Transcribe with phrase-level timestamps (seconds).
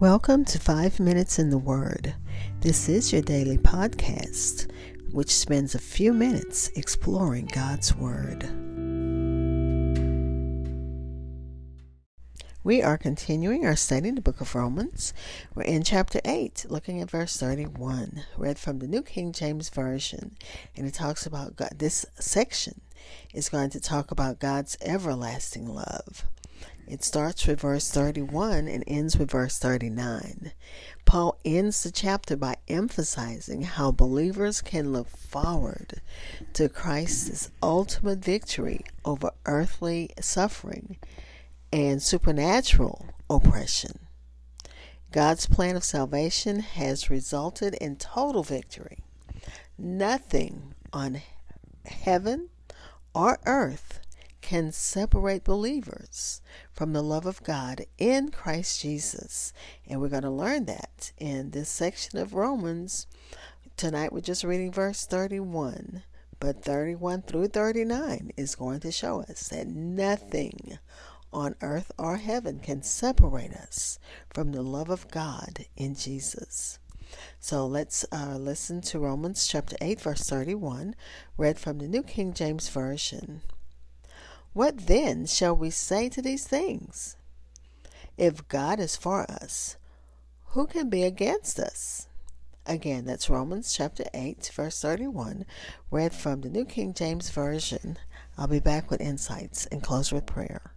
[0.00, 2.14] Welcome to Five Minutes in the Word.
[2.60, 4.70] This is your daily podcast,
[5.10, 8.44] which spends a few minutes exploring God's Word.
[12.62, 15.12] We are continuing our study in the book of Romans.
[15.56, 20.36] We're in chapter 8, looking at verse 31, read from the New King James Version.
[20.76, 21.72] And it talks about God.
[21.76, 22.82] This section
[23.34, 26.24] is going to talk about God's everlasting love.
[26.88, 30.52] It starts with verse 31 and ends with verse 39.
[31.04, 36.00] Paul ends the chapter by emphasizing how believers can look forward
[36.54, 40.96] to Christ's ultimate victory over earthly suffering
[41.70, 43.98] and supernatural oppression.
[45.12, 49.00] God's plan of salvation has resulted in total victory.
[49.76, 51.20] Nothing on
[51.84, 52.48] heaven
[53.14, 54.00] or earth
[54.48, 56.40] can separate believers
[56.72, 59.52] from the love of God in Christ Jesus.
[59.86, 63.06] And we're going to learn that in this section of Romans.
[63.76, 66.02] Tonight we're just reading verse 31,
[66.40, 70.78] but 31 through 39 is going to show us that nothing
[71.30, 73.98] on earth or heaven can separate us
[74.30, 76.78] from the love of God in Jesus.
[77.38, 80.94] So let's uh, listen to Romans chapter 8, verse 31,
[81.36, 83.42] read from the New King James Version.
[84.54, 87.16] What then shall we say to these things?
[88.16, 89.76] If God is for us,
[90.46, 92.08] who can be against us?
[92.64, 95.44] Again, that's Romans chapter 8, verse 31,
[95.90, 97.98] read from the New King James Version.
[98.36, 100.72] I'll be back with insights and close with prayer.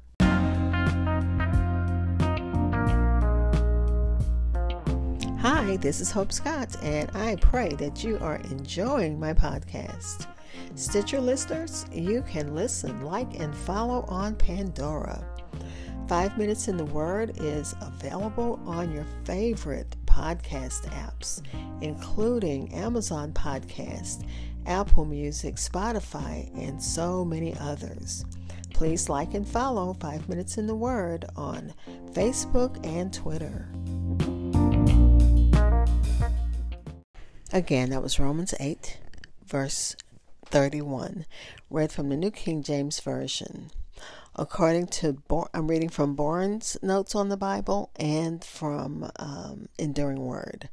[5.40, 10.28] Hi, this is Hope Scott, and I pray that you are enjoying my podcast.
[10.76, 15.24] Stitcher listeners, you can listen, like, and follow on Pandora.
[16.08, 21.42] Five Minutes in the Word is available on your favorite podcast apps,
[21.82, 24.28] including Amazon Podcast,
[24.66, 28.26] Apple Music, Spotify, and so many others.
[28.74, 31.74] Please like and follow Five Minutes in the Word on
[32.12, 33.70] Facebook and Twitter.
[37.54, 38.98] Again, that was Romans 8,
[39.46, 39.96] verse
[40.52, 41.26] 31,
[41.70, 43.72] read from the New King James Version.
[44.36, 45.18] According to,
[45.54, 50.68] I'm reading from Barnes' Notes on the Bible and from um, Enduring Word.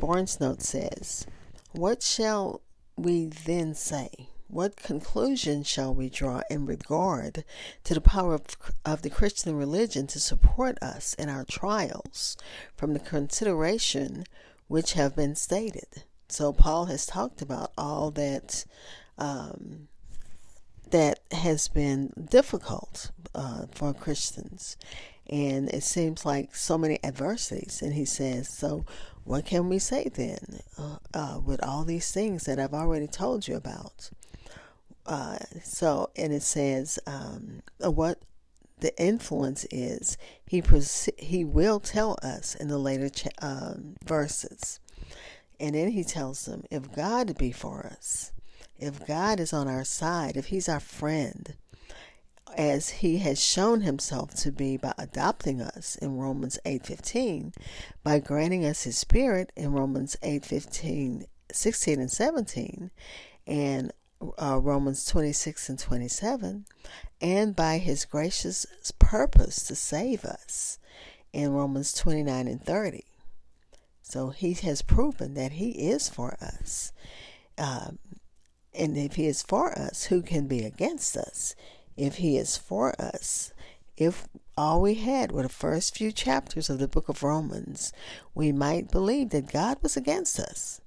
[0.00, 1.24] Barnes' Note says,
[1.70, 2.62] What shall
[2.96, 4.28] we then say?
[4.48, 7.44] What conclusion shall we draw in regard
[7.84, 8.44] to the power of,
[8.84, 12.36] of the Christian religion to support us in our trials
[12.76, 14.24] from the consideration
[14.66, 16.02] which have been stated?
[16.28, 18.64] So Paul has talked about all that
[19.18, 19.88] um,
[20.90, 24.76] that has been difficult uh, for Christians,
[25.28, 27.82] and it seems like so many adversities.
[27.82, 28.84] And he says, so
[29.24, 33.48] what can we say then uh, uh, with all these things that I've already told
[33.48, 34.10] you about?
[35.04, 38.20] Uh, so, and it says um, what
[38.78, 40.18] the influence is.
[40.46, 40.62] He
[41.18, 44.80] he will tell us in the later ch- um, verses.
[45.58, 48.32] And then he tells them, if God be for us,
[48.78, 51.54] if God is on our side, if he's our friend,
[52.56, 57.52] as he has shown himself to be by adopting us in Romans 8:15,
[58.02, 62.90] by granting us his spirit in Romans 8:15, 16 and 17,
[63.46, 63.92] and
[64.38, 66.66] uh, Romans 26 and 27,
[67.20, 68.66] and by his gracious
[68.98, 70.78] purpose to save us
[71.32, 73.04] in Romans 29 and 30.
[74.08, 76.92] So he has proven that he is for us.
[77.58, 77.98] Um,
[78.72, 81.56] and if he is for us, who can be against us?
[81.96, 83.52] If he is for us,
[83.96, 87.92] if all we had were the first few chapters of the book of Romans,
[88.32, 90.80] we might believe that God was against us.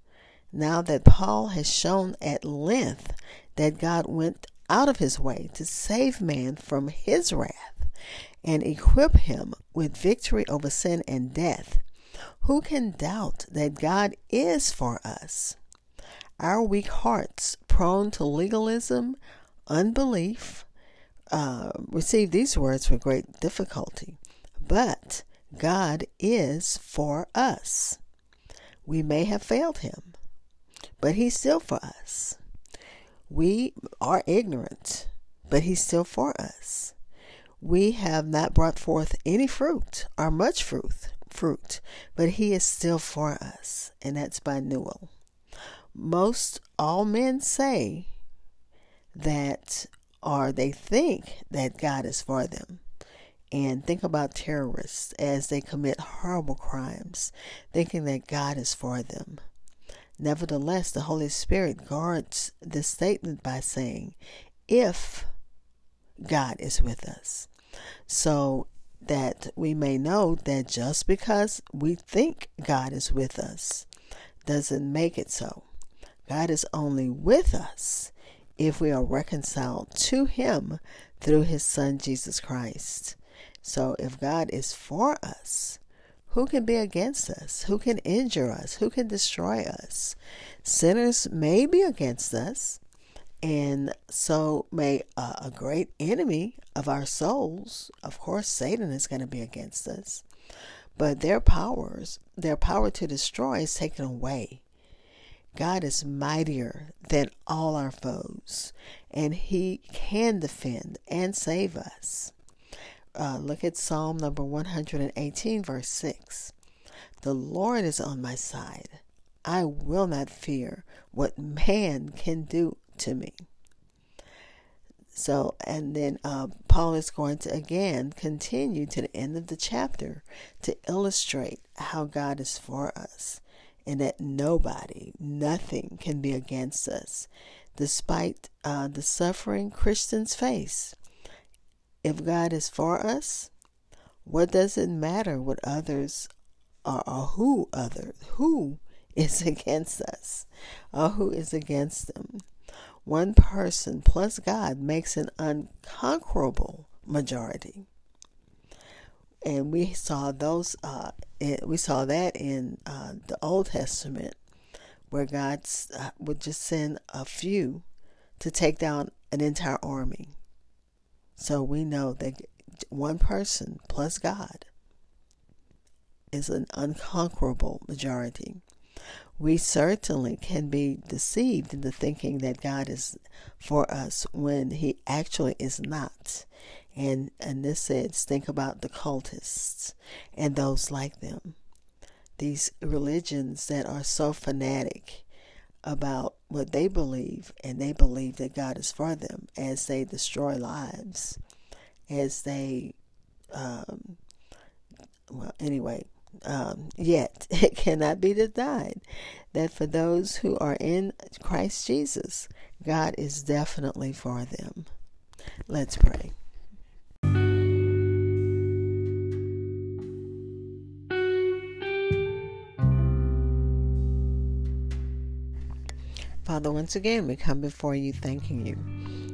[0.53, 3.13] Now that Paul has shown at length
[3.57, 7.83] that God went out of his way to save man from his wrath
[8.45, 11.79] and equip him with victory over sin and death,
[12.41, 15.55] who can doubt that God is for us?
[16.39, 19.17] Our weak hearts, prone to legalism,
[19.67, 20.65] unbelief,
[21.31, 24.17] uh, receive these words with great difficulty.
[24.65, 25.23] But
[25.57, 27.97] God is for us.
[28.85, 30.13] We may have failed Him,
[31.01, 32.37] but He's still for us.
[33.29, 35.07] We are ignorant,
[35.49, 36.93] but He's still for us.
[37.61, 41.81] We have not brought forth any fruit or much fruit, fruit,
[42.15, 45.09] but he is still for us, and that's by Newell.
[45.93, 48.07] Most all men say
[49.15, 49.85] that,
[50.23, 52.79] or they think that God is for them,
[53.51, 57.31] And think about terrorists as they commit horrible crimes,
[57.73, 59.39] thinking that God is for them.
[60.19, 64.13] Nevertheless, the Holy Spirit guards this statement by saying,
[64.67, 65.25] if
[66.21, 67.47] God is with us.
[68.05, 68.67] So
[69.01, 73.85] that we may know that just because we think God is with us
[74.45, 75.63] doesn't make it so.
[76.27, 78.11] God is only with us
[78.57, 80.79] if we are reconciled to Him
[81.21, 83.15] through His Son Jesus Christ.
[83.61, 85.79] So if God is for us,
[86.33, 87.63] who can be against us?
[87.63, 88.75] Who can injure us?
[88.75, 90.15] Who can destroy us?
[90.61, 92.79] Sinners may be against us,
[93.41, 99.27] and so may a great enemy of our souls, of course, Satan is going to
[99.27, 100.23] be against us,
[100.97, 104.61] but their powers, their power to destroy is taken away.
[105.55, 108.73] God is mightier than all our foes,
[109.09, 112.31] and He can defend and save us.
[113.15, 116.53] Uh, look at Psalm number 118, verse 6.
[117.21, 118.99] The Lord is on my side.
[119.43, 123.33] I will not fear what man can do to me.
[125.09, 129.57] So, and then uh, Paul is going to again continue to the end of the
[129.57, 130.23] chapter
[130.61, 133.41] to illustrate how God is for us
[133.85, 137.27] and that nobody, nothing can be against us,
[137.75, 140.95] despite uh, the suffering Christians face.
[142.03, 143.49] If God is for us,
[144.23, 146.29] what does it matter what others
[146.85, 148.79] are or who other who
[149.15, 150.45] is against us
[150.93, 152.39] or who is against them?
[153.09, 157.87] One person plus God makes an unconquerable majority.
[159.43, 160.75] And we saw those.
[160.83, 161.09] Uh,
[161.65, 164.35] we saw that in uh, the Old Testament,
[165.09, 165.61] where God
[165.97, 167.81] uh, would just send a few
[168.37, 170.35] to take down an entire army.
[171.33, 172.39] So we know that
[172.89, 174.65] one person plus God
[176.31, 178.61] is an unconquerable majority.
[179.39, 183.17] We certainly can be deceived into thinking that God is
[183.57, 186.45] for us when He actually is not.
[186.95, 189.93] And and this says, think about the cultists
[190.33, 191.55] and those like them.
[192.37, 195.23] These religions that are so fanatic
[195.83, 200.55] about what they believe, and they believe that God is for them as they destroy
[200.55, 201.39] lives,
[202.09, 202.93] as they,
[203.53, 204.17] um,
[205.31, 206.05] well, anyway,
[206.45, 209.01] um, yet it cannot be denied
[209.53, 212.47] that for those who are in Christ Jesus,
[212.85, 214.85] God is definitely for them.
[215.67, 216.31] Let's pray.
[226.43, 228.75] Father, once again, we come before you thanking you.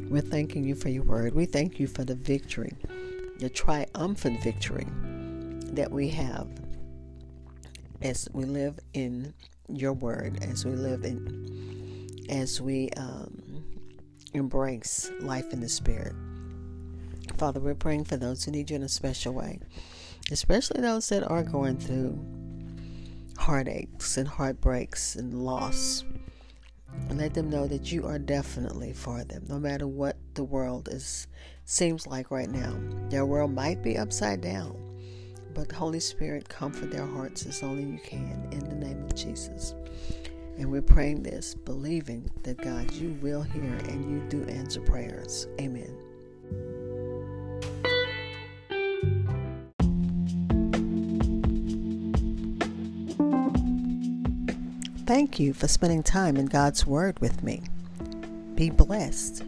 [0.09, 1.33] We're thanking you for your word.
[1.33, 2.73] We thank you for the victory,
[3.39, 4.85] the triumphant victory
[5.71, 6.47] that we have
[8.01, 9.33] as we live in
[9.67, 13.63] your word, as we live in, as we um,
[14.33, 16.13] embrace life in the Spirit.
[17.37, 19.59] Father, we're praying for those who need you in a special way,
[20.31, 22.17] especially those that are going through
[23.37, 26.03] heartaches and heartbreaks and loss.
[27.09, 30.87] And let them know that you are definitely for them no matter what the world
[30.89, 31.27] is
[31.65, 32.73] seems like right now.
[33.09, 34.77] Their world might be upside down
[35.55, 39.73] but holy spirit comfort their hearts as only you can in the name of jesus
[40.59, 45.47] and we're praying this believing that god you will hear and you do answer prayers
[45.59, 45.95] amen
[55.05, 57.61] Thank you for spending time in God's Word with me.
[58.55, 59.43] Be blessed.